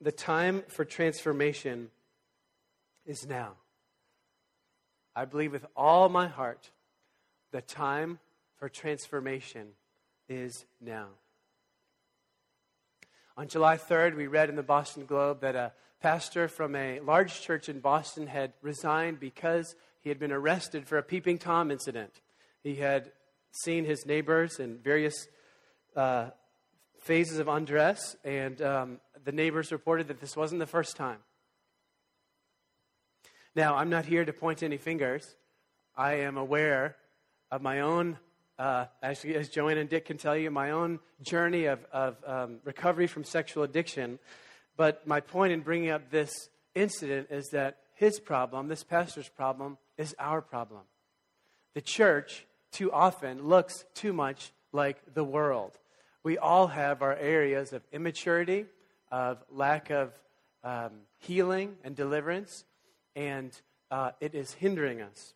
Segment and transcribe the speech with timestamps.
[0.00, 1.90] the time for transformation
[3.04, 3.52] is now.
[5.14, 6.70] I believe with all my heart
[7.52, 8.18] the time
[8.58, 9.68] for transformation
[10.28, 11.08] is now.
[13.36, 17.40] On July 3rd, we read in the Boston Globe that a pastor from a large
[17.40, 22.20] church in Boston had resigned because he had been arrested for a peeping Tom incident.
[22.62, 23.12] He had
[23.50, 25.26] seen his neighbors in various
[25.96, 26.30] uh,
[27.00, 31.18] phases of undress, and um, the neighbors reported that this wasn't the first time.
[33.54, 35.34] Now, I'm not here to point any fingers.
[35.96, 36.96] I am aware
[37.50, 38.18] of my own,
[38.58, 42.58] uh, actually, as Joanne and Dick can tell you, my own journey of, of um,
[42.64, 44.18] recovery from sexual addiction.
[44.76, 46.30] But my point in bringing up this
[46.74, 50.82] incident is that his problem, this pastor's problem, is our problem.
[51.74, 55.72] The church too often looks too much like the world.
[56.22, 58.66] We all have our areas of immaturity,
[59.10, 60.12] of lack of
[60.62, 62.64] um, healing and deliverance,
[63.16, 63.52] and
[63.90, 65.34] uh, it is hindering us.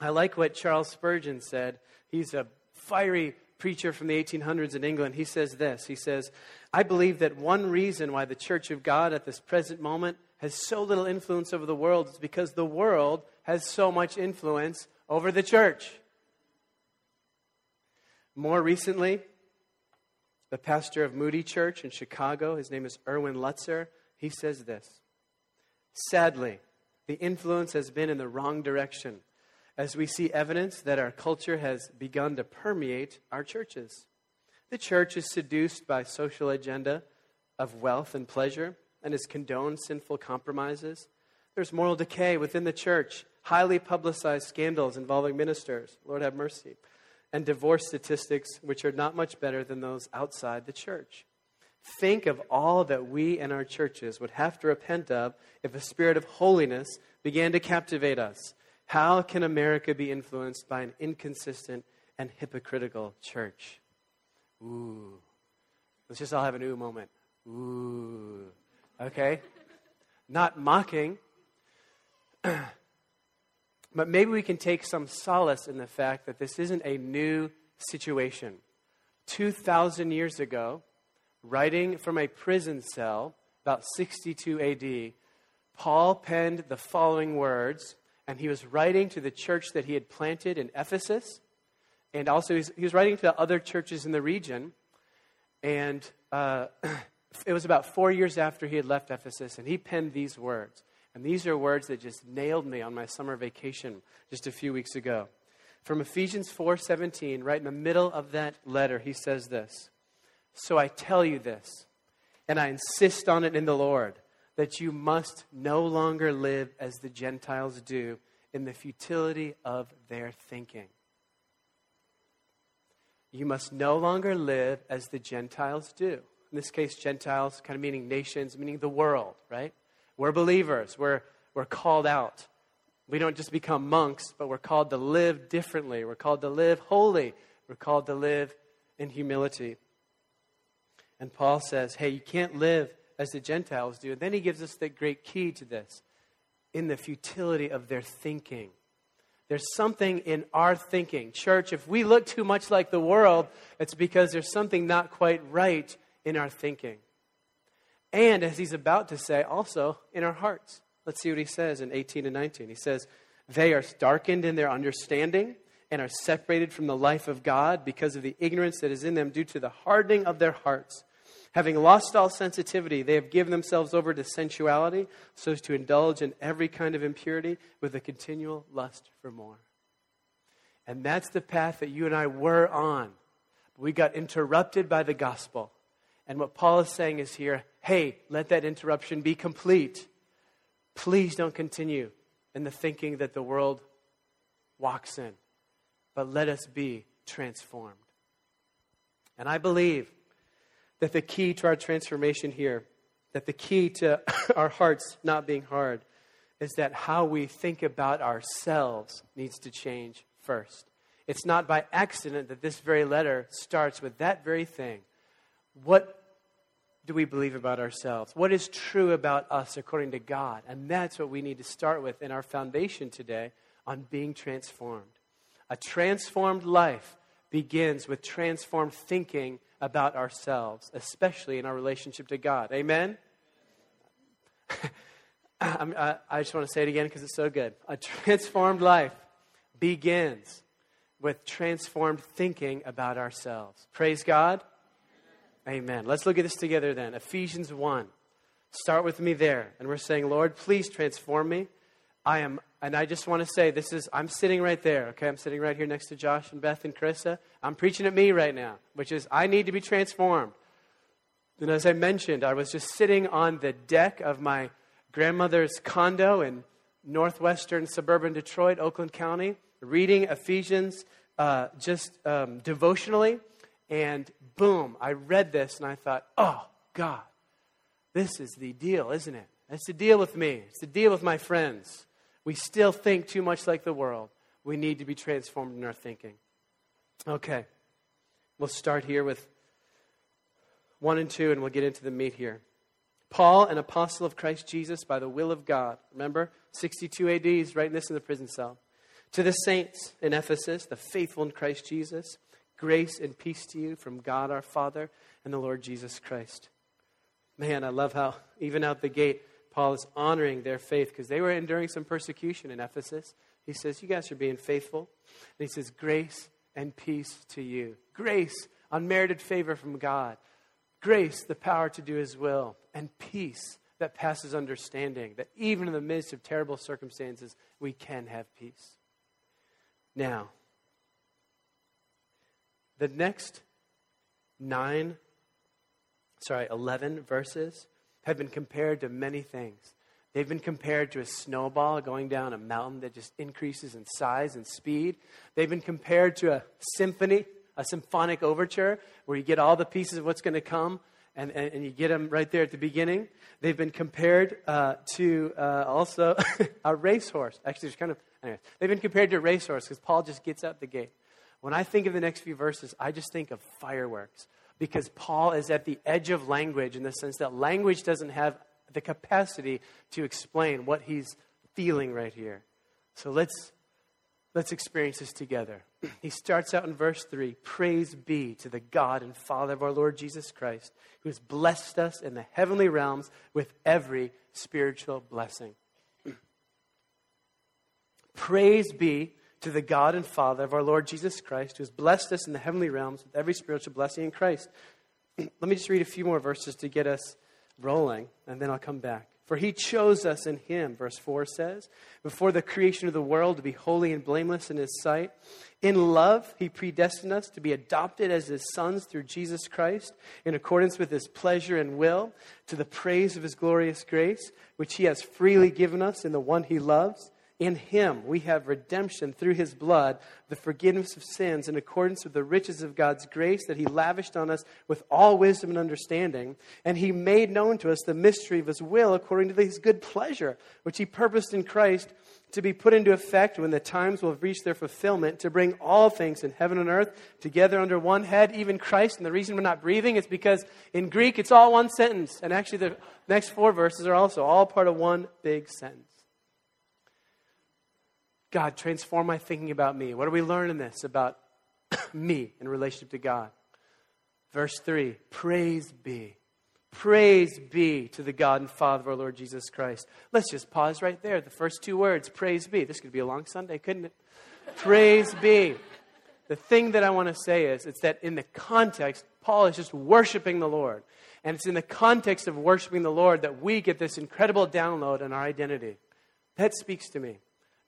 [0.00, 1.78] I like what Charles Spurgeon said.
[2.08, 5.14] He's a fiery preacher from the 1800s in England.
[5.14, 6.30] He says this He says,
[6.72, 10.54] I believe that one reason why the Church of God at this present moment has
[10.54, 15.30] so little influence over the world is because the world has so much influence over
[15.30, 15.92] the church.
[18.34, 19.20] More recently,
[20.52, 23.86] the pastor of Moody Church in Chicago, his name is Erwin Lutzer,
[24.18, 25.00] he says this
[26.10, 26.60] Sadly,
[27.06, 29.20] the influence has been in the wrong direction
[29.78, 34.04] as we see evidence that our culture has begun to permeate our churches.
[34.68, 37.02] The church is seduced by social agenda
[37.58, 41.08] of wealth and pleasure and has condoned sinful compromises.
[41.54, 46.76] There's moral decay within the church, highly publicized scandals involving ministers, Lord have mercy,
[47.32, 51.24] and divorce statistics which are not much better than those outside the church.
[51.98, 55.80] Think of all that we and our churches would have to repent of if a
[55.80, 58.54] spirit of holiness began to captivate us.
[58.86, 61.84] How can America be influenced by an inconsistent
[62.18, 63.80] and hypocritical church?
[64.62, 65.18] Ooh.
[66.08, 67.08] Let's just all have an ooh moment.
[67.48, 68.44] Ooh.
[69.00, 69.40] Okay?
[70.28, 71.18] Not mocking.
[73.94, 77.50] but maybe we can take some solace in the fact that this isn't a new
[77.78, 78.54] situation.
[79.26, 80.82] 2,000 years ago,
[81.42, 85.12] writing from a prison cell, about 62 AD,
[85.76, 90.08] Paul penned the following words, and he was writing to the church that he had
[90.08, 91.40] planted in Ephesus,
[92.14, 94.72] and also he was writing to other churches in the region.
[95.62, 96.66] And uh,
[97.46, 100.82] it was about four years after he had left Ephesus, and he penned these words.
[101.14, 104.72] And these are words that just nailed me on my summer vacation just a few
[104.72, 105.28] weeks ago.
[105.82, 109.90] From Ephesians 4:17, right in the middle of that letter, he says this.
[110.54, 111.86] So I tell you this,
[112.46, 114.20] and I insist on it in the Lord,
[114.56, 118.18] that you must no longer live as the Gentiles do
[118.52, 120.88] in the futility of their thinking.
[123.30, 126.22] You must no longer live as the Gentiles do.
[126.50, 129.72] In this case, Gentiles, kind of meaning nations, meaning the world, right?
[130.22, 130.96] We're believers.
[130.96, 131.22] We're,
[131.52, 132.46] we're called out.
[133.08, 136.04] We don't just become monks, but we're called to live differently.
[136.04, 137.34] We're called to live holy.
[137.66, 138.54] We're called to live
[139.00, 139.78] in humility.
[141.18, 144.12] And Paul says, hey, you can't live as the Gentiles do.
[144.12, 146.04] And then he gives us the great key to this
[146.72, 148.70] in the futility of their thinking.
[149.48, 151.32] There's something in our thinking.
[151.32, 153.48] Church, if we look too much like the world,
[153.80, 156.98] it's because there's something not quite right in our thinking.
[158.12, 160.80] And as he's about to say, also in our hearts.
[161.06, 162.68] Let's see what he says in 18 and 19.
[162.68, 163.06] He says,
[163.48, 165.56] They are darkened in their understanding
[165.90, 169.14] and are separated from the life of God because of the ignorance that is in
[169.14, 171.04] them due to the hardening of their hearts.
[171.52, 176.22] Having lost all sensitivity, they have given themselves over to sensuality so as to indulge
[176.22, 179.58] in every kind of impurity with a continual lust for more.
[180.86, 183.10] And that's the path that you and I were on.
[183.76, 185.72] We got interrupted by the gospel.
[186.26, 190.06] And what Paul is saying is here hey, let that interruption be complete.
[190.94, 192.10] Please don't continue
[192.54, 193.80] in the thinking that the world
[194.78, 195.32] walks in,
[196.14, 197.96] but let us be transformed.
[199.36, 200.10] And I believe
[201.00, 202.84] that the key to our transformation here,
[203.32, 204.20] that the key to
[204.56, 206.02] our hearts not being hard,
[206.60, 210.90] is that how we think about ourselves needs to change first.
[211.26, 215.00] It's not by accident that this very letter starts with that very thing.
[215.82, 216.21] What
[217.04, 218.32] do we believe about ourselves?
[218.34, 220.62] What is true about us according to God?
[220.68, 223.52] And that's what we need to start with in our foundation today
[223.86, 225.18] on being transformed.
[225.68, 227.16] A transformed life
[227.50, 232.70] begins with transformed thinking about ourselves, especially in our relationship to God.
[232.72, 233.18] Amen?
[235.60, 237.74] I, I just want to say it again because it's so good.
[237.88, 239.12] A transformed life
[239.80, 240.62] begins
[241.20, 243.86] with transformed thinking about ourselves.
[243.92, 244.60] Praise God.
[245.68, 246.06] Amen.
[246.06, 247.14] Let's look at this together then.
[247.14, 248.06] Ephesians 1.
[248.72, 249.72] Start with me there.
[249.78, 251.68] And we're saying, Lord, please transform me.
[252.24, 255.28] I am, and I just want to say, this is, I'm sitting right there, okay?
[255.28, 257.38] I'm sitting right here next to Josh and Beth and Carissa.
[257.62, 260.52] I'm preaching at me right now, which is, I need to be transformed.
[261.60, 264.70] And as I mentioned, I was just sitting on the deck of my
[265.12, 266.64] grandmother's condo in
[267.04, 271.04] northwestern suburban Detroit, Oakland County, reading Ephesians
[271.38, 273.38] uh, just um, devotionally.
[273.92, 277.20] And boom, I read this and I thought, oh, God,
[278.14, 279.46] this is the deal, isn't it?
[279.68, 282.06] It's the deal with me, it's the deal with my friends.
[282.42, 284.30] We still think too much like the world.
[284.64, 286.32] We need to be transformed in our thinking.
[287.28, 287.66] Okay,
[288.58, 289.46] we'll start here with
[291.00, 292.62] 1 and 2, and we'll get into the meat here.
[293.28, 295.98] Paul, an apostle of Christ Jesus by the will of God.
[296.14, 298.78] Remember, 62 AD, he's writing this in the prison cell.
[299.32, 302.38] To the saints in Ephesus, the faithful in Christ Jesus,
[302.82, 305.08] grace and peace to you from God our Father
[305.44, 306.68] and the Lord Jesus Christ.
[307.56, 311.40] Man, I love how, even out the gate, Paul is honoring their faith because they
[311.40, 313.36] were enduring some persecution in Ephesus.
[313.66, 315.08] He says, You guys are being faithful.
[315.60, 317.94] And he says, Grace and peace to you.
[318.14, 320.36] Grace, unmerited favor from God.
[321.00, 322.76] Grace, the power to do his will.
[322.92, 328.26] And peace that passes understanding, that even in the midst of terrible circumstances, we can
[328.26, 328.96] have peace.
[330.16, 330.48] Now,
[333.02, 333.62] the next
[334.60, 335.16] nine,
[336.46, 337.88] sorry, 11 verses
[338.22, 339.94] have been compared to many things.
[340.32, 344.54] They've been compared to a snowball going down a mountain that just increases in size
[344.54, 345.16] and speed.
[345.56, 346.62] They've been compared to a
[346.94, 347.44] symphony,
[347.76, 351.00] a symphonic overture, where you get all the pieces of what's going to come
[351.34, 353.26] and, and, and, you get them right there at the beginning.
[353.62, 356.36] They've been compared uh, to uh, also
[356.84, 357.58] a racehorse.
[357.66, 360.62] Actually, there's kind of, anyway, they've been compared to a racehorse because Paul just gets
[360.62, 361.10] out the gate.
[361.62, 364.48] When I think of the next few verses, I just think of fireworks
[364.80, 368.58] because Paul is at the edge of language in the sense that language doesn't have
[368.92, 369.80] the capacity
[370.10, 371.36] to explain what he's
[371.74, 372.64] feeling right here.
[373.14, 373.72] So let's
[374.56, 375.84] let's experience this together.
[376.20, 379.92] He starts out in verse 3 Praise be to the God and Father of our
[379.92, 385.76] Lord Jesus Christ, who has blessed us in the heavenly realms with every spiritual blessing.
[388.34, 392.32] Praise be to the God and Father of our Lord Jesus Christ, who has blessed
[392.32, 394.68] us in the heavenly realms with every spiritual blessing in Christ.
[395.38, 397.36] Let me just read a few more verses to get us
[397.80, 399.28] rolling, and then I'll come back.
[399.46, 401.88] For he chose us in him, verse 4 says,
[402.22, 405.32] before the creation of the world to be holy and blameless in his sight.
[405.82, 410.54] In love, he predestined us to be adopted as his sons through Jesus Christ, in
[410.54, 412.32] accordance with his pleasure and will,
[412.68, 416.40] to the praise of his glorious grace, which he has freely given us in the
[416.40, 417.30] one he loves.
[417.58, 422.32] In him we have redemption through his blood, the forgiveness of sins in accordance with
[422.32, 426.56] the riches of God's grace that he lavished on us with all wisdom and understanding.
[426.84, 430.02] And he made known to us the mystery of his will according to his good
[430.02, 432.12] pleasure, which he purposed in Christ
[432.52, 435.72] to be put into effect when the times will have reached their fulfillment, to bring
[435.74, 439.16] all things in heaven and earth together under one head, even Christ.
[439.16, 442.40] And the reason we're not breathing is because in Greek it's all one sentence.
[442.42, 442.96] And actually, the
[443.28, 446.11] next four verses are also all part of one big sentence.
[448.52, 450.14] God, transform my thinking about me.
[450.14, 451.38] What do we learn in this about
[452.12, 453.50] me in relationship to God?
[454.52, 456.36] Verse 3 Praise be.
[456.92, 460.06] Praise be to the God and Father of our Lord Jesus Christ.
[460.30, 461.40] Let's just pause right there.
[461.40, 462.84] The first two words, praise be.
[462.84, 464.12] This could be a long Sunday, couldn't it?
[464.76, 465.76] praise be.
[466.48, 469.76] The thing that I want to say is, it's that in the context, Paul is
[469.76, 471.02] just worshiping the Lord.
[471.44, 475.22] And it's in the context of worshiping the Lord that we get this incredible download
[475.22, 475.96] on our identity.
[476.56, 477.38] That speaks to me.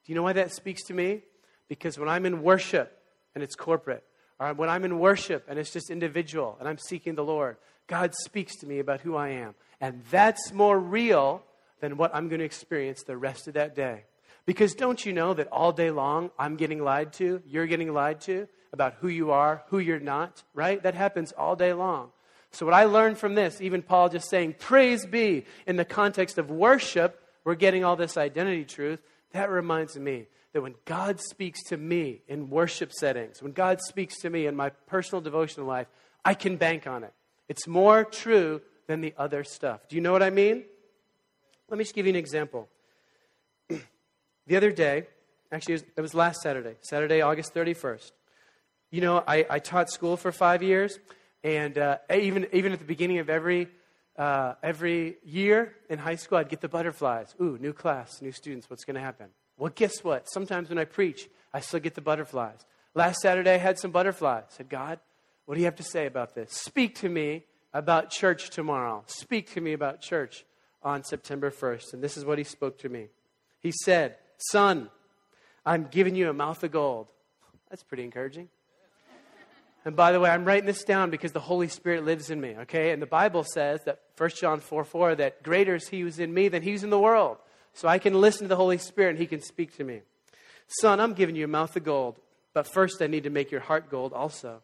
[0.05, 1.23] Do you know why that speaks to me?
[1.69, 2.99] Because when I'm in worship
[3.35, 4.05] and it's corporate,
[4.39, 7.57] or when I'm in worship and it's just individual and I'm seeking the Lord,
[7.87, 9.55] God speaks to me about who I am.
[9.81, 11.43] And that's more real
[11.81, 14.05] than what I'm going to experience the rest of that day.
[14.47, 18.21] Because don't you know that all day long I'm getting lied to, you're getting lied
[18.23, 20.83] to about who you are, who you're not, right?
[20.83, 22.11] That happens all day long.
[22.51, 26.39] So, what I learned from this, even Paul just saying, Praise be, in the context
[26.39, 29.01] of worship, we're getting all this identity truth.
[29.35, 34.21] That reminds me that when God speaks to me in worship settings, when God speaks
[34.21, 35.89] to me in my personal devotional life,
[36.25, 37.13] I can bank on it.
[37.49, 39.89] It's more true than the other stuff.
[39.89, 40.65] Do you know what I mean?
[41.69, 42.69] Let me just give you an example.
[43.69, 45.09] the other day,
[45.51, 48.13] actually, it was, it was, last Saturday, Saturday, August 31st.
[48.93, 51.01] You know, I, I taught school for five years,
[51.43, 53.69] and uh, even, even at the beginning of every
[54.17, 57.35] uh, every year in high school, I'd get the butterflies.
[57.41, 59.27] Ooh, new class, new students, what's going to happen?
[59.57, 60.29] Well, guess what?
[60.29, 62.65] Sometimes when I preach, I still get the butterflies.
[62.95, 64.45] Last Saturday, I had some butterflies.
[64.51, 65.01] I said, God,
[65.47, 66.53] what do you have to say about this?
[66.53, 69.03] Speak to me about church tomorrow.
[69.07, 70.45] Speak to me about church
[70.83, 71.95] on September 1st.
[71.95, 73.09] And this is what he spoke to me.
[73.61, 74.91] He said, Son,
[75.67, 77.09] I'm giving you a mouth of gold.
[77.71, 78.49] That's pretty encouraging.
[79.85, 82.57] And by the way, I'm writing this down because the Holy Spirit lives in me,
[82.61, 82.91] okay?
[82.91, 86.33] And the Bible says that 1 John 4 4, that greater is he who's in
[86.33, 87.37] me than he who's in the world.
[87.75, 90.01] So I can listen to the Holy Spirit and he can speak to me.
[90.69, 92.19] Son, I'm giving you a mouth of gold,
[92.55, 94.63] but first I need to make your heart gold also.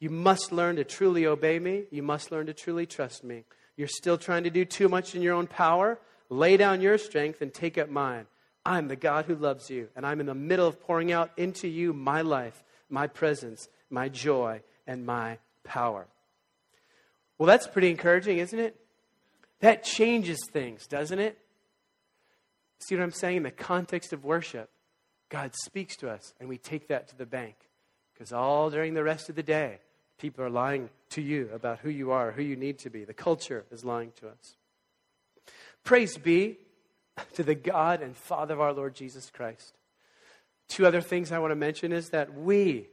[0.00, 1.84] You must learn to truly obey me.
[1.90, 3.44] You must learn to truly trust me.
[3.76, 5.98] You're still trying to do too much in your own power.
[6.28, 8.26] Lay down your strength and take up mine.
[8.66, 11.68] I'm the God who loves you, and I'm in the middle of pouring out into
[11.68, 16.06] you my life, my presence, my joy, and my power.
[17.38, 18.76] Well, that's pretty encouraging, isn't it?
[19.60, 21.38] That changes things, doesn't it?
[22.80, 23.38] See what I'm saying?
[23.38, 24.70] In the context of worship,
[25.28, 27.56] God speaks to us, and we take that to the bank.
[28.12, 29.78] Because all during the rest of the day,
[30.18, 33.04] people are lying to you about who you are, who you need to be.
[33.04, 34.56] The culture is lying to us.
[35.84, 36.58] Praise be
[37.34, 39.74] to the God and Father of our Lord Jesus Christ.
[40.68, 42.88] Two other things I want to mention is that we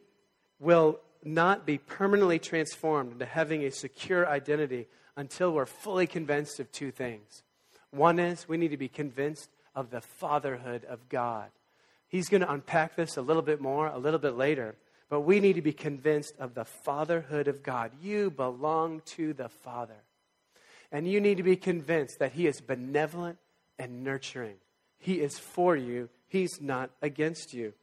[0.59, 6.71] will not be permanently transformed into having a secure identity until we're fully convinced of
[6.71, 7.43] two things.
[7.91, 11.49] One is we need to be convinced of the fatherhood of God.
[12.07, 14.75] He's going to unpack this a little bit more a little bit later,
[15.09, 17.91] but we need to be convinced of the fatherhood of God.
[18.01, 20.01] You belong to the Father.
[20.91, 23.37] And you need to be convinced that He is benevolent
[23.77, 24.55] and nurturing.
[24.97, 27.73] He is for you, He's not against you.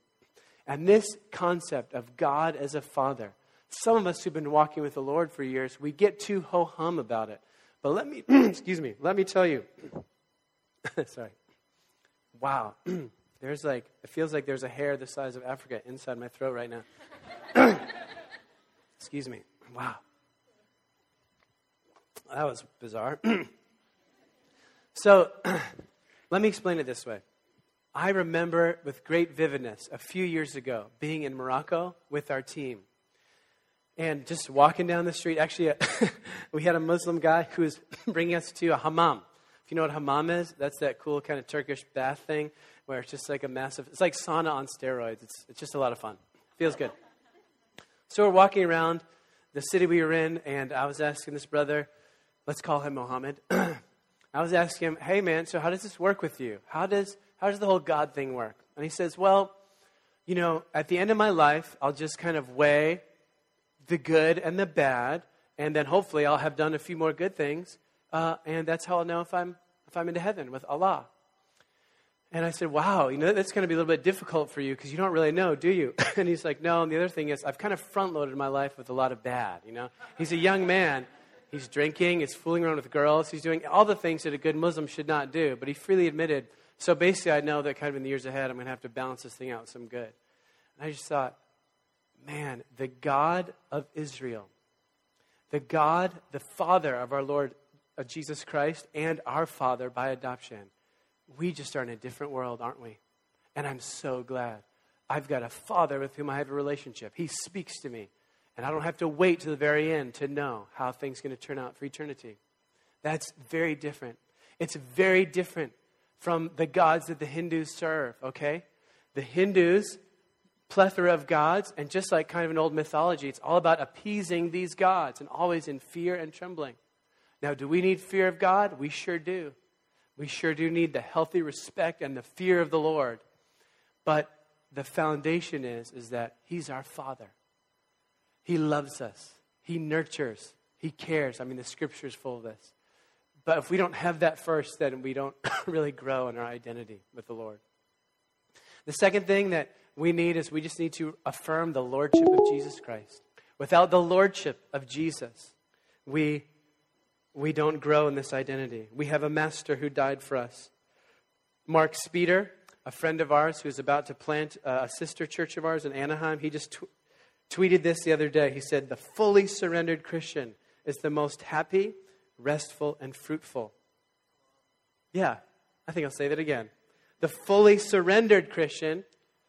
[0.67, 3.33] And this concept of God as a father,
[3.69, 6.65] some of us who've been walking with the Lord for years, we get too ho
[6.65, 7.41] hum about it.
[7.83, 9.65] But let me, excuse me, let me tell you.
[11.07, 11.31] sorry.
[12.41, 12.75] Wow.
[13.41, 16.53] there's like, it feels like there's a hair the size of Africa inside my throat
[16.53, 17.79] right now.
[18.99, 19.41] excuse me.
[19.75, 19.97] Wow.
[22.33, 23.19] That was bizarre.
[24.95, 25.31] so,
[26.31, 27.19] let me explain it this way.
[27.95, 32.81] I remember with great vividness a few years ago being in Morocco with our team
[33.99, 35.37] and just walking down the street.
[35.37, 35.75] Actually, uh,
[36.53, 39.21] we had a Muslim guy who was bringing us to a hammam.
[39.67, 42.51] If you know what hammam is, that's that cool kind of Turkish bath thing
[42.87, 45.23] where it's just like a massive, it's like sauna on steroids.
[45.23, 46.17] It's, it's just a lot of fun.
[46.57, 46.93] Feels good.
[48.09, 49.03] So we're walking around
[49.53, 51.91] the city we were in, and I was asking this brother,
[52.47, 53.41] let's call him Mohammed.
[53.51, 56.61] I was asking him, hey man, so how does this work with you?
[56.67, 58.57] How does how does the whole God thing work?
[58.77, 59.51] And he says, Well,
[60.27, 63.01] you know, at the end of my life, I'll just kind of weigh
[63.89, 65.23] the good and the bad,
[65.59, 67.79] and then hopefully I'll have done a few more good things,
[68.13, 69.57] uh, and that's how I'll know if I'm,
[69.89, 71.07] if I'm into heaven with Allah.
[72.31, 74.61] And I said, Wow, you know, that's going to be a little bit difficult for
[74.61, 75.95] you because you don't really know, do you?
[76.17, 78.47] and he's like, No, and the other thing is, I've kind of front loaded my
[78.47, 79.89] life with a lot of bad, you know?
[80.17, 81.09] He's a young man.
[81.51, 84.57] He's drinking, he's fooling around with girls, he's doing all the things that a good
[84.57, 85.55] Muslim should not do.
[85.55, 86.47] But he freely admitted,
[86.83, 88.81] so basically, I know that kind of in the years ahead, I'm going to have
[88.81, 90.13] to balance this thing out some good.
[90.77, 91.39] And I just thought,
[92.27, 94.49] man, the God of Israel,
[95.51, 97.55] the God, the Father of our Lord
[97.97, 100.59] of Jesus Christ, and our Father by adoption,
[101.39, 102.99] we just are in a different world, aren't we?
[103.55, 104.65] And I'm so glad.
[105.09, 107.13] I've got a Father with whom I have a relationship.
[107.15, 108.09] He speaks to me.
[108.57, 111.23] And I don't have to wait to the very end to know how things are
[111.23, 112.39] going to turn out for eternity.
[113.03, 114.19] That's very different.
[114.59, 115.75] It's very different
[116.23, 118.63] from the gods that the Hindus serve, okay?
[119.15, 119.99] The Hindus,
[120.69, 124.53] plethora of gods, and just like kind of an old mythology, it's all about appeasing
[124.53, 126.75] these gods and always in fear and trembling.
[127.43, 128.79] Now, do we need fear of God?
[128.79, 129.53] We sure do.
[130.17, 133.19] We sure do need the healthy respect and the fear of the Lord.
[134.05, 134.31] But
[134.73, 137.33] the foundation is, is that He's our Father.
[138.45, 139.33] He loves us.
[139.61, 140.55] He nurtures.
[140.79, 141.41] He cares.
[141.41, 142.75] I mean, the scripture is full of this.
[143.45, 145.35] But if we don't have that first, then we don't
[145.67, 147.59] really grow in our identity with the Lord.
[148.85, 152.41] The second thing that we need is we just need to affirm the lordship of
[152.51, 153.23] Jesus Christ.
[153.59, 155.55] Without the lordship of Jesus,
[156.07, 156.45] we,
[157.35, 158.89] we don't grow in this identity.
[158.95, 160.71] We have a master who died for us.
[161.67, 162.51] Mark Speeder,
[162.85, 166.41] a friend of ours who's about to plant a sister church of ours in Anaheim,
[166.41, 166.89] he just tw-
[167.51, 168.51] tweeted this the other day.
[168.51, 171.95] He said, The fully surrendered Christian is the most happy
[172.39, 173.73] restful, and fruitful.
[175.13, 175.37] Yeah,
[175.87, 176.71] I think I'll say that again.
[177.21, 179.05] The fully surrendered Christian,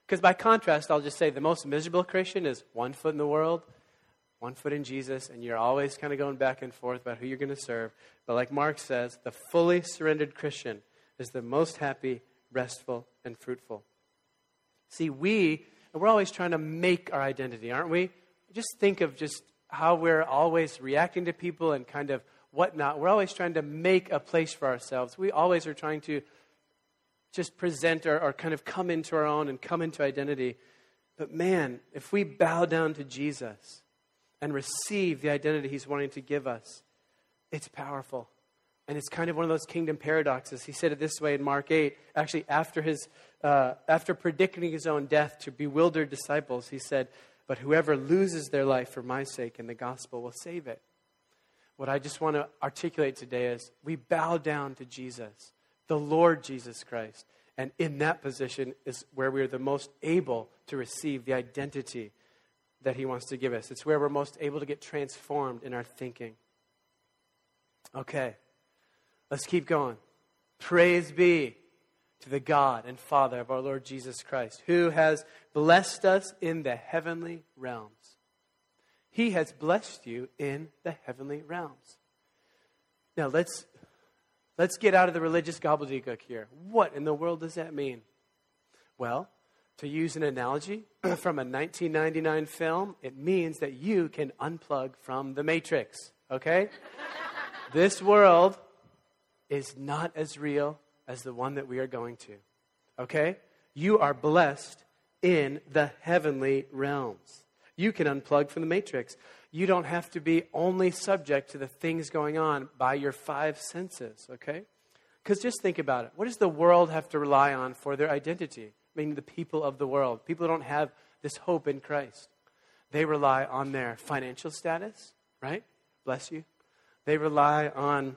[0.06, 3.28] because by contrast, I'll just say the most miserable Christian is one foot in the
[3.28, 3.64] world,
[4.40, 7.26] one foot in Jesus, and you're always kind of going back and forth about who
[7.26, 7.94] you're going to serve.
[8.28, 10.82] But like Mark says, the fully surrendered Christian
[11.18, 12.22] is the most happy,
[12.52, 13.84] restful, and fruitful.
[14.90, 18.10] See, we, we're always trying to make our identity, aren't we?
[18.54, 22.22] Just think of just how we're always reacting to people and kind of
[22.54, 23.00] whatnot.
[23.00, 25.18] We're always trying to make a place for ourselves.
[25.18, 26.22] We always are trying to
[27.34, 30.56] just present or, or kind of come into our own and come into identity.
[31.18, 33.82] But man, if we bow down to Jesus
[34.42, 36.84] and receive the identity he's wanting to give us,
[37.52, 38.30] it's powerful.
[38.88, 40.64] And it's kind of one of those kingdom paradoxes.
[40.64, 41.96] He said it this way in Mark 8.
[42.16, 43.08] Actually, after, his,
[43.44, 47.08] uh, after predicting his own death to bewildered disciples, he said,
[47.48, 50.82] But whoever loses their life for my sake and the gospel will save it.
[51.84, 55.52] What I just want to articulate today is we bow down to Jesus
[55.88, 57.26] the Lord Jesus Christ.
[57.58, 62.14] And in that position is where we are the most able to receive the identity
[62.84, 63.70] that He wants to give us.
[63.70, 66.36] It's where we're most able to get transformed in our thinking.
[67.94, 68.38] Okay,
[69.30, 69.98] let's keep going.
[70.60, 71.58] Praise be
[72.22, 76.64] to the God and Father of our Lord Jesus Christ, who has blessed us in
[76.64, 78.13] the heavenly realms.
[79.14, 81.98] He has blessed you in the heavenly realms.
[83.16, 83.66] Now let's
[84.58, 86.48] Let's get out of the religious gobbledygook here.
[86.70, 88.02] What in the world does that mean?
[89.00, 89.28] Well,
[89.78, 95.34] to use an analogy from a 1999 film, it means that you can unplug from
[95.34, 96.70] the matrix, okay?
[97.74, 98.60] this world
[99.50, 102.34] is not as real as the one that we are going to,
[103.00, 103.38] okay?
[103.74, 104.84] You are blessed
[105.24, 107.43] in the heavenly realms.
[107.76, 109.16] You can unplug from the matrix
[109.54, 113.60] you don't have to be only subject to the things going on by your five
[113.60, 114.64] senses, okay?
[115.22, 116.12] Because just think about it.
[116.16, 118.74] What does the world have to rely on for their identity?
[118.96, 120.26] Meaning the people of the world.
[120.26, 122.30] People don't have this hope in Christ.
[122.90, 125.64] They rely on their financial status, right?
[126.04, 126.46] Bless you.
[127.06, 128.16] They rely on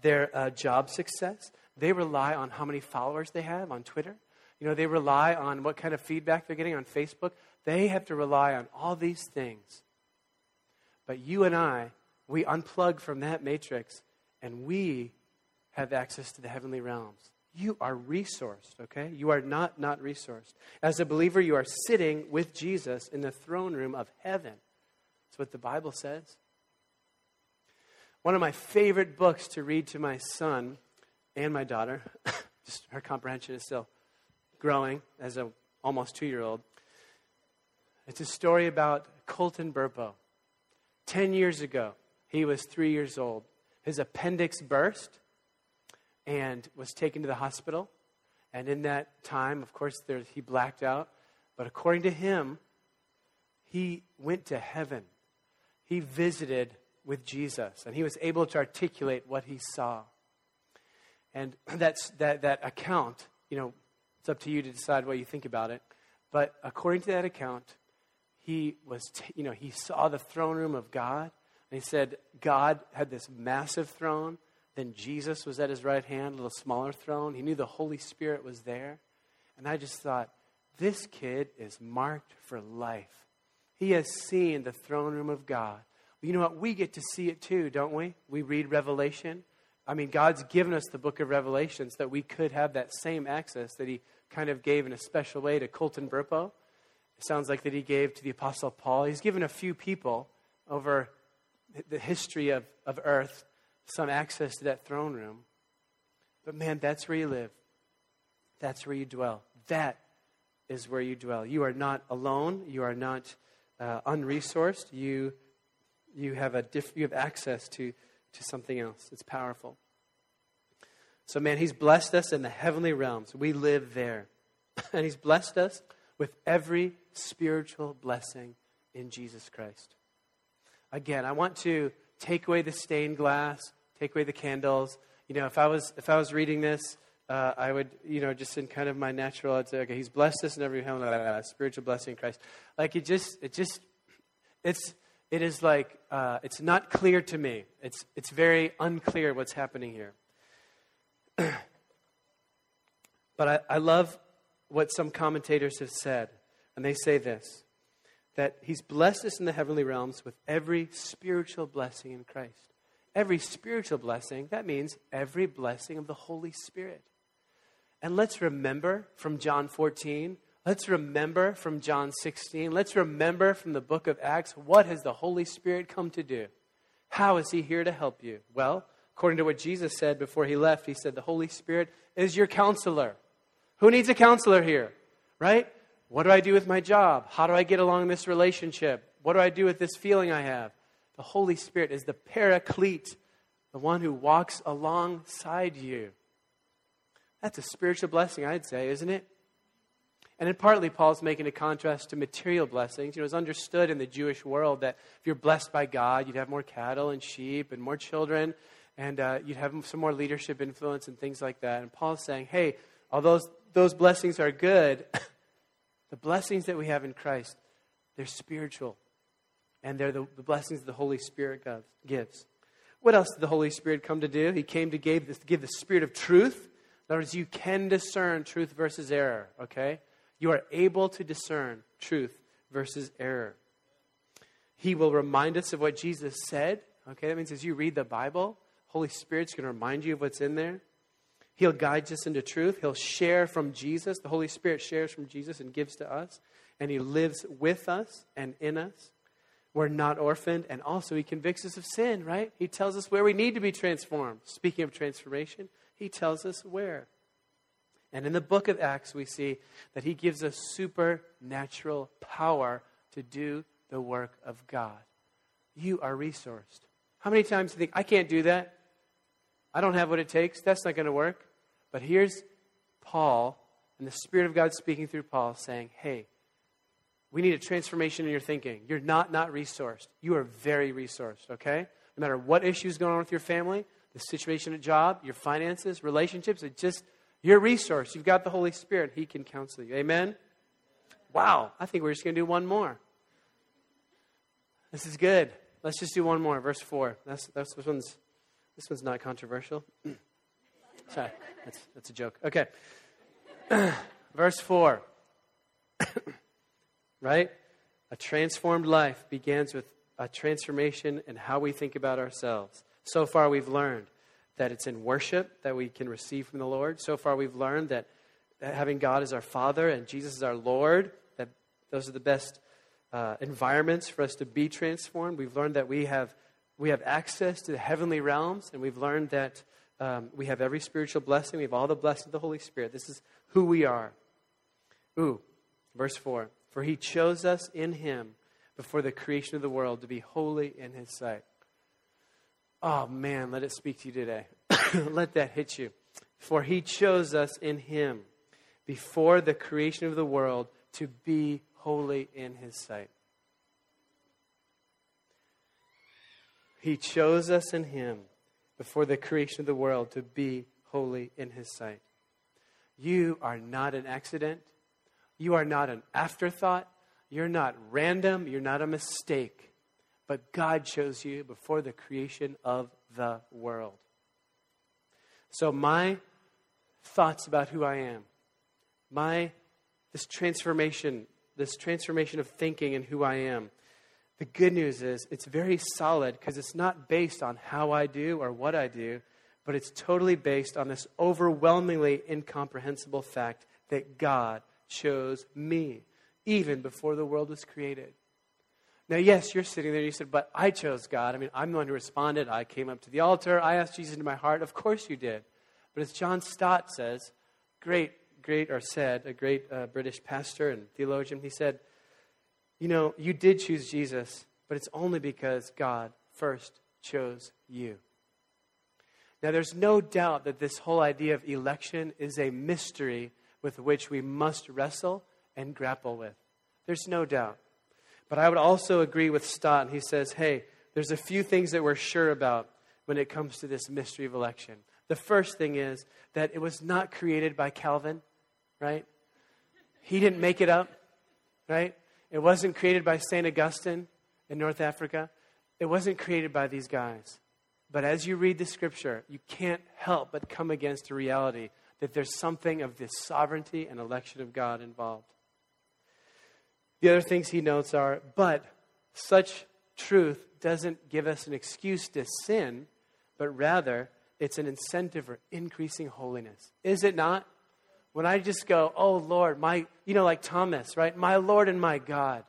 [0.00, 1.52] their uh, job success.
[1.76, 4.16] They rely on how many followers they have on Twitter.
[4.62, 7.32] You know, they rely on what kind of feedback they're getting on Facebook.
[7.64, 9.82] They have to rely on all these things.
[11.04, 11.90] But you and I,
[12.28, 14.02] we unplug from that matrix
[14.40, 15.10] and we
[15.72, 17.32] have access to the heavenly realms.
[17.52, 19.10] You are resourced, okay?
[19.16, 20.54] You are not not resourced.
[20.80, 24.54] As a believer, you are sitting with Jesus in the throne room of heaven.
[25.26, 26.36] That's what the Bible says.
[28.22, 30.78] One of my favorite books to read to my son
[31.34, 32.02] and my daughter,
[32.64, 33.88] just her comprehension is still
[34.62, 35.48] growing as a
[35.82, 36.60] almost two year old,
[38.06, 40.12] it's a story about Colton Burpo.
[41.04, 41.94] Ten years ago,
[42.28, 43.42] he was three years old.
[43.82, 45.18] His appendix burst
[46.28, 47.90] and was taken to the hospital.
[48.54, 51.08] And in that time, of course, there, he blacked out.
[51.56, 52.58] But according to him,
[53.64, 55.02] he went to heaven.
[55.84, 60.02] He visited with Jesus, and he was able to articulate what he saw.
[61.34, 63.72] And that's, that, that account, you know,
[64.22, 65.82] it's up to you to decide what you think about it.
[66.30, 67.74] But according to that account,
[68.38, 71.32] he was, t- you know, he saw the throne room of God.
[71.70, 74.38] And he said, God had this massive throne.
[74.76, 77.34] Then Jesus was at his right hand, a little smaller throne.
[77.34, 79.00] He knew the Holy Spirit was there.
[79.58, 80.30] And I just thought,
[80.78, 83.26] this kid is marked for life.
[83.80, 85.80] He has seen the throne room of God.
[86.20, 86.58] You know what?
[86.58, 88.14] We get to see it too, don't we?
[88.28, 89.42] We read Revelation.
[89.86, 93.26] I mean, God's given us the book of Revelations that we could have that same
[93.26, 94.00] access that He
[94.32, 96.50] kind of gave in a special way to Colton Burpo
[97.18, 99.04] It sounds like that he gave to the Apostle Paul.
[99.04, 100.28] He's given a few people
[100.68, 101.10] over
[101.88, 103.44] the history of, of earth
[103.84, 105.40] some access to that throne room.
[106.44, 107.50] But man, that's where you live.
[108.60, 109.42] That's where you dwell.
[109.68, 109.98] That
[110.68, 111.44] is where you dwell.
[111.44, 112.64] You are not alone.
[112.68, 113.34] You are not
[113.78, 114.92] uh, unresourced.
[114.92, 115.34] You,
[116.14, 117.92] you, have a diff- you have access to,
[118.32, 119.08] to something else.
[119.12, 119.76] It's powerful.
[121.26, 123.34] So, man, He's blessed us in the heavenly realms.
[123.34, 124.26] We live there.
[124.92, 125.82] and He's blessed us
[126.18, 128.54] with every spiritual blessing
[128.94, 129.94] in Jesus Christ.
[130.92, 131.90] Again, I want to
[132.20, 134.98] take away the stained glass, take away the candles.
[135.28, 136.96] You know, if I was if I was reading this,
[137.28, 140.10] uh, I would, you know, just in kind of my natural, I'd say, okay, He's
[140.10, 142.40] blessed us in every blah, spiritual blessing in Christ.
[142.76, 143.80] Like it just, it just,
[144.62, 144.94] it's,
[145.32, 147.64] it is like uh, it's not clear to me.
[147.82, 150.12] It's it's very unclear what's happening here.
[153.36, 154.18] but I, I love
[154.68, 156.28] what some commentators have said.
[156.76, 157.64] And they say this
[158.36, 162.74] that He's blessed us in the heavenly realms with every spiritual blessing in Christ.
[163.14, 167.02] Every spiritual blessing, that means every blessing of the Holy Spirit.
[168.02, 172.70] And let's remember from John 14 Let's remember from John 16.
[172.70, 176.46] Let's remember from the book of Acts what has the Holy Spirit come to do?
[177.08, 178.38] How is he here to help you?
[178.54, 178.84] Well,
[179.16, 182.46] according to what Jesus said before he left, he said, The Holy Spirit is your
[182.46, 183.16] counselor.
[183.78, 184.92] Who needs a counselor here?
[185.40, 185.66] Right?
[186.08, 187.26] What do I do with my job?
[187.28, 189.02] How do I get along in this relationship?
[189.24, 190.70] What do I do with this feeling I have?
[191.16, 193.16] The Holy Spirit is the paraclete,
[193.72, 196.10] the one who walks alongside you.
[197.42, 199.26] That's a spiritual blessing, I'd say, isn't it?
[200.42, 203.14] And then partly, Paul's making a contrast to material blessings.
[203.14, 206.34] You know, it's understood in the Jewish world that if you're blessed by God, you'd
[206.34, 208.52] have more cattle and sheep and more children,
[208.98, 211.82] and uh, you'd have some more leadership influence and things like that.
[211.82, 212.74] And Paul's saying, hey,
[213.12, 215.04] although those, those blessings are good,
[216.10, 217.56] the blessings that we have in Christ,
[218.16, 218.96] they're spiritual.
[219.84, 221.64] And they're the, the blessings the Holy Spirit
[222.04, 222.46] gives.
[223.00, 224.50] What else did the Holy Spirit come to do?
[224.50, 226.68] He came to give, this, give the spirit of truth.
[227.08, 230.00] In other words, you can discern truth versus error, okay?
[230.42, 232.36] You are able to discern truth
[232.72, 233.54] versus error.
[234.74, 236.80] He will remind us of what Jesus said.
[237.12, 240.20] Okay, that means as you read the Bible, Holy Spirit's going to remind you of
[240.20, 240.80] what's in there.
[241.54, 242.78] He'll guide us into truth.
[242.80, 244.18] He'll share from Jesus.
[244.18, 246.40] The Holy Spirit shares from Jesus and gives to us.
[246.80, 249.12] And He lives with us and in us.
[249.74, 250.64] We're not orphaned.
[250.68, 252.50] And also, He convicts us of sin, right?
[252.58, 254.40] He tells us where we need to be transformed.
[254.42, 257.06] Speaking of transformation, He tells us where.
[258.12, 259.58] And in the book of Acts, we see
[259.94, 264.98] that he gives us supernatural power to do the work of God.
[265.74, 266.80] You are resourced.
[267.18, 268.74] How many times do you think, I can't do that?
[269.72, 270.60] I don't have what it takes.
[270.60, 271.46] That's not going to work.
[271.90, 272.42] But here's
[273.00, 273.58] Paul
[273.98, 276.26] and the Spirit of God speaking through Paul saying, hey,
[277.30, 278.82] we need a transformation in your thinking.
[278.88, 280.08] You're not not resourced.
[280.20, 281.86] You are very resourced, okay?
[282.16, 286.04] No matter what issues going on with your family, the situation at job, your finances,
[286.04, 287.04] relationships, it just
[287.42, 288.14] you're resource.
[288.14, 289.12] You've got the Holy Spirit.
[289.14, 289.94] He can counsel you.
[289.94, 290.36] Amen?
[291.32, 291.72] Wow.
[291.80, 292.98] I think we're just going to do one more.
[294.92, 295.50] This is good.
[295.82, 296.60] Let's just do one more.
[296.60, 297.18] Verse 4.
[297.26, 298.16] That's, that's, this, one's,
[298.76, 299.84] this one's not controversial.
[301.08, 301.30] Sorry.
[301.64, 302.38] That's, that's a joke.
[302.44, 302.66] Okay.
[304.34, 305.02] Verse 4.
[307.20, 307.50] right?
[308.10, 309.86] A transformed life begins with
[310.18, 312.84] a transformation in how we think about ourselves.
[313.04, 314.06] So far, we've learned
[314.56, 317.00] that it's in worship that we can receive from the Lord.
[317.00, 318.06] So far, we've learned that
[318.60, 321.48] having God as our Father and Jesus as our Lord, that
[321.90, 322.60] those are the best
[323.12, 325.38] uh, environments for us to be transformed.
[325.38, 326.34] We've learned that we have,
[326.78, 329.62] we have access to the heavenly realms, and we've learned that
[330.00, 331.58] um, we have every spiritual blessing.
[331.58, 332.92] We have all the blessings of the Holy Spirit.
[332.92, 334.12] This is who we are.
[335.18, 335.40] Ooh,
[335.94, 338.34] verse 4 For he chose us in him
[338.76, 341.42] before the creation of the world to be holy in his sight.
[342.82, 344.46] Oh man, let it speak to you today.
[345.10, 345.90] let that hit you.
[346.38, 348.22] For he chose us in him
[348.86, 353.10] before the creation of the world to be holy in his sight.
[356.80, 358.18] He chose us in him
[358.76, 362.00] before the creation of the world to be holy in his sight.
[362.98, 364.60] You are not an accident.
[365.38, 366.88] You are not an afterthought.
[367.30, 368.48] You're not random.
[368.48, 369.71] You're not a mistake
[370.26, 373.94] but God chose you before the creation of the world.
[375.50, 376.16] So, my
[377.02, 378.22] thoughts about who I am,
[379.10, 379.52] my
[380.12, 383.70] this transformation, this transformation of thinking and who I am,
[384.38, 388.38] the good news is it's very solid because it's not based on how I do
[388.40, 389.20] or what I do,
[389.64, 396.02] but it's totally based on this overwhelmingly incomprehensible fact that God chose me
[396.44, 398.14] even before the world was created.
[399.08, 401.34] Now, yes, you're sitting there and you said, but I chose God.
[401.34, 402.48] I mean, I'm the one who responded.
[402.48, 403.60] I came up to the altar.
[403.60, 404.62] I asked Jesus into my heart.
[404.62, 405.42] Of course you did.
[405.94, 407.32] But as John Stott says,
[407.80, 411.80] great, great, or said, a great uh, British pastor and theologian, he said,
[412.78, 417.98] you know, you did choose Jesus, but it's only because God first chose you.
[419.42, 424.08] Now, there's no doubt that this whole idea of election is a mystery with which
[424.08, 425.24] we must wrestle
[425.56, 426.34] and grapple with.
[426.86, 427.58] There's no doubt.
[428.32, 429.90] But I would also agree with Stott.
[429.90, 430.64] He says, hey,
[430.94, 432.70] there's a few things that we're sure about
[433.04, 434.76] when it comes to this mystery of election.
[435.08, 438.22] The first thing is that it was not created by Calvin,
[438.80, 439.04] right?
[440.00, 440.88] He didn't make it up,
[441.68, 441.94] right?
[442.30, 443.46] It wasn't created by St.
[443.46, 444.08] Augustine
[444.48, 445.28] in North Africa.
[445.78, 447.38] It wasn't created by these guys.
[447.90, 451.68] But as you read the scripture, you can't help but come against a reality
[452.00, 455.26] that there's something of this sovereignty and election of God involved.
[457.02, 458.64] The other things he notes are, but
[459.12, 462.86] such truth doesn't give us an excuse to sin,
[463.38, 466.72] but rather it's an incentive for increasing holiness.
[466.84, 467.44] Is it not?
[468.12, 471.16] When I just go, oh Lord, my, you know, like Thomas, right?
[471.16, 472.44] My Lord and my God.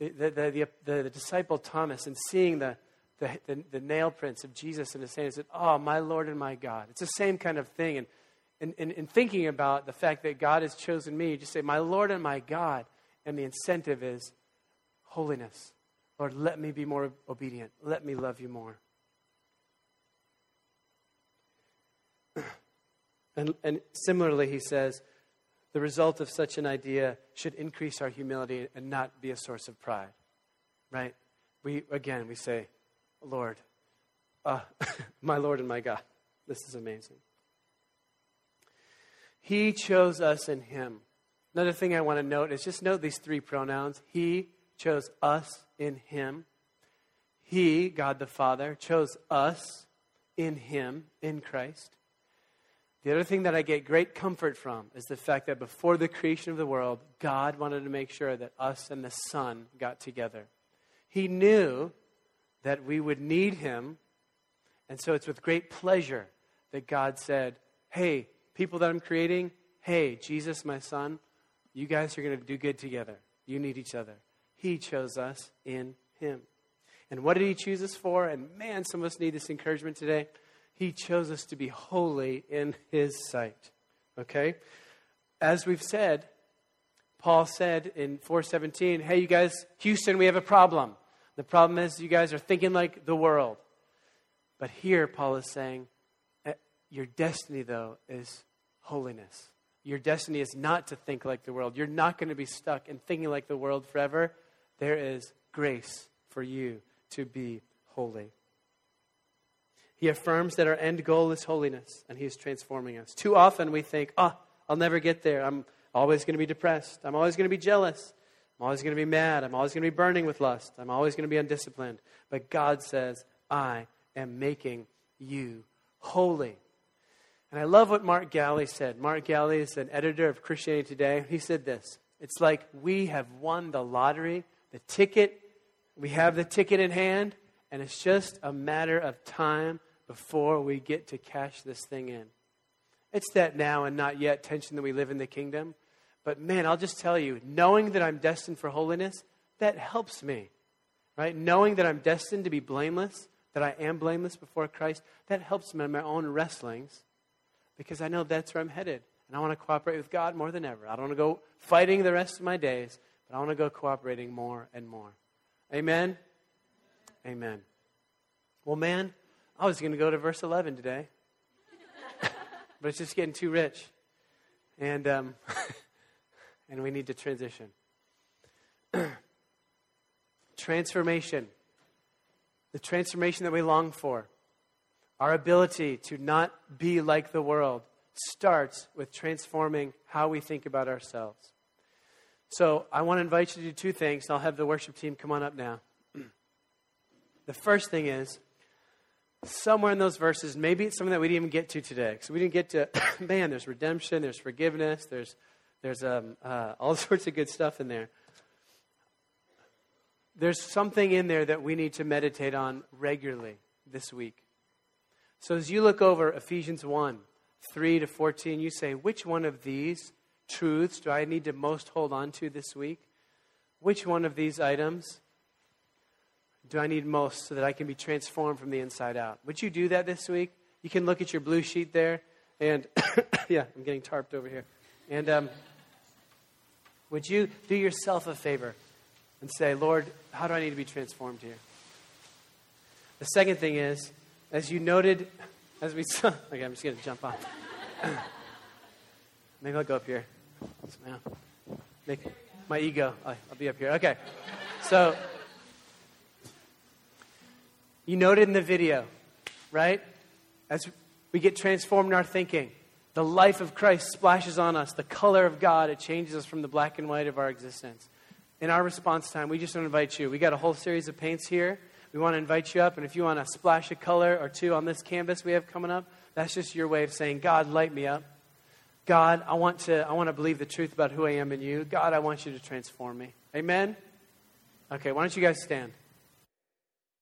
[0.00, 2.76] The, the, the, the, disciple Thomas and seeing the,
[3.18, 6.28] the, the, the, nail prints of Jesus in his hand and said, Oh, my Lord
[6.28, 6.88] and my God.
[6.90, 8.04] It's the same kind of thing.
[8.60, 11.62] And in, in thinking about the fact that God has chosen me, you just say,
[11.62, 12.84] My Lord and my God.
[13.26, 14.32] And the incentive is
[15.02, 15.74] holiness.
[16.18, 17.72] Lord, let me be more obedient.
[17.82, 18.78] Let me love you more.
[23.36, 25.02] and, and similarly, he says,
[25.74, 29.68] the result of such an idea should increase our humility and not be a source
[29.68, 30.08] of pride.
[30.90, 31.14] Right?
[31.62, 32.68] We, again, we say,
[33.22, 33.58] Lord,
[34.44, 34.60] uh,
[35.20, 36.00] my Lord and my God.
[36.48, 37.16] This is amazing.
[39.40, 41.00] He chose us in Him.
[41.56, 44.02] Another thing I want to note is just note these three pronouns.
[44.12, 46.44] He chose us in Him.
[47.42, 49.86] He, God the Father, chose us
[50.36, 51.96] in Him, in Christ.
[53.04, 56.08] The other thing that I get great comfort from is the fact that before the
[56.08, 59.98] creation of the world, God wanted to make sure that us and the Son got
[59.98, 60.48] together.
[61.08, 61.90] He knew
[62.64, 63.96] that we would need him.
[64.90, 66.28] And so it's with great pleasure
[66.72, 67.56] that God said,
[67.88, 71.18] Hey, people that I'm creating, hey, Jesus, my son,
[71.76, 73.18] you guys are going to do good together.
[73.44, 74.14] You need each other.
[74.56, 76.40] He chose us in him.
[77.10, 78.26] And what did he choose us for?
[78.26, 80.28] And man, some of us need this encouragement today.
[80.74, 83.72] He chose us to be holy in his sight.
[84.18, 84.54] Okay?
[85.38, 86.26] As we've said,
[87.18, 90.92] Paul said in 417, hey, you guys, Houston, we have a problem.
[91.36, 93.58] The problem is you guys are thinking like the world.
[94.58, 95.88] But here, Paul is saying,
[96.46, 96.54] eh,
[96.88, 98.44] your destiny, though, is
[98.80, 99.50] holiness.
[99.86, 101.76] Your destiny is not to think like the world.
[101.76, 104.32] You're not going to be stuck in thinking like the world forever.
[104.80, 107.62] There is grace for you to be
[107.94, 108.32] holy.
[109.94, 113.14] He affirms that our end goal is holiness, and He is transforming us.
[113.14, 114.36] Too often we think, oh,
[114.68, 115.44] I'll never get there.
[115.44, 116.98] I'm always going to be depressed.
[117.04, 118.12] I'm always going to be jealous.
[118.58, 119.44] I'm always going to be mad.
[119.44, 120.72] I'm always going to be burning with lust.
[120.78, 122.00] I'm always going to be undisciplined.
[122.28, 124.86] But God says, I am making
[125.20, 125.62] you
[126.00, 126.56] holy.
[127.56, 129.00] And I love what Mark Galli said.
[129.00, 131.24] Mark Galli is an editor of Christianity Today.
[131.26, 135.40] He said this It's like we have won the lottery, the ticket,
[135.96, 137.34] we have the ticket in hand,
[137.72, 142.26] and it's just a matter of time before we get to cash this thing in.
[143.14, 145.74] It's that now and not yet tension that we live in the kingdom.
[146.24, 149.24] But man, I'll just tell you, knowing that I'm destined for holiness,
[149.60, 150.50] that helps me.
[151.16, 151.34] Right?
[151.34, 155.72] Knowing that I'm destined to be blameless, that I am blameless before Christ, that helps
[155.72, 157.05] me in my own wrestlings
[157.76, 159.02] because I know that's where I'm headed.
[159.28, 160.86] And I want to cooperate with God more than ever.
[160.86, 163.56] I don't want to go fighting the rest of my days, but I want to
[163.56, 165.12] go cooperating more and more.
[165.74, 166.16] Amen?
[167.26, 167.60] Amen.
[168.64, 169.14] Well, man,
[169.58, 171.08] I was going to go to verse 11 today,
[172.20, 173.86] but it's just getting too rich.
[174.78, 175.34] And um,
[176.68, 177.68] and we need to transition.
[180.56, 181.48] transformation.
[182.72, 184.28] The transformation that we long for.
[185.18, 187.82] Our ability to not be like the world
[188.14, 191.52] starts with transforming how we think about ourselves.
[192.48, 194.30] So I want to invite you to do two things.
[194.30, 195.80] I'll have the worship team come on up now.
[197.46, 198.38] the first thing is,
[199.44, 202.18] somewhere in those verses, maybe it's something that we didn't even get to today.
[202.20, 202.88] So we didn't get to,
[203.20, 205.36] man, there's redemption, there's forgiveness, there's
[205.82, 208.08] there's um, uh, all sorts of good stuff in there.
[210.38, 213.56] There's something in there that we need to meditate on regularly
[213.90, 214.36] this week.
[215.46, 217.18] So as you look over Ephesians 1
[217.72, 220.12] 3 to 14, you say, which one of these
[220.48, 222.98] truths do I need to most hold on to this week?
[223.78, 225.20] Which one of these items
[226.68, 229.38] do I need most so that I can be transformed from the inside out?
[229.46, 230.50] Would you do that this week?
[230.82, 232.22] You can look at your blue sheet there,
[232.58, 232.84] and
[233.48, 234.64] yeah, I'm getting tarped over here.
[235.08, 235.48] And um,
[237.10, 238.74] would you do yourself a favor
[239.40, 241.58] and say, Lord, how do I need to be transformed here?
[243.20, 244.10] The second thing is,
[244.52, 245.28] as you noted,
[245.80, 247.34] as we saw, okay, I'm just going to jump on.
[249.62, 250.24] Maybe I'll go up here.
[252.06, 252.20] Make
[252.68, 253.90] my ego, I'll be up here.
[253.92, 254.16] Okay.
[254.82, 255.16] So,
[258.04, 259.04] you noted in the video,
[259.72, 260.00] right?
[260.70, 260.86] As
[261.32, 262.70] we get transformed in our thinking,
[263.14, 266.62] the life of Christ splashes on us, the color of God, it changes us from
[266.62, 268.08] the black and white of our existence.
[268.60, 270.30] In our response time, we just want to invite you.
[270.30, 271.78] We got a whole series of paints here.
[272.16, 274.48] We want to invite you up, and if you want a splash of color or
[274.48, 277.68] two on this canvas we have coming up, that's just your way of saying, God,
[277.68, 278.22] light me up.
[279.04, 281.60] God, I want to, I want to believe the truth about who I am in
[281.60, 281.84] you.
[281.84, 283.34] God, I want you to transform me.
[283.54, 283.98] Amen?
[284.90, 285.92] Okay, why don't you guys stand?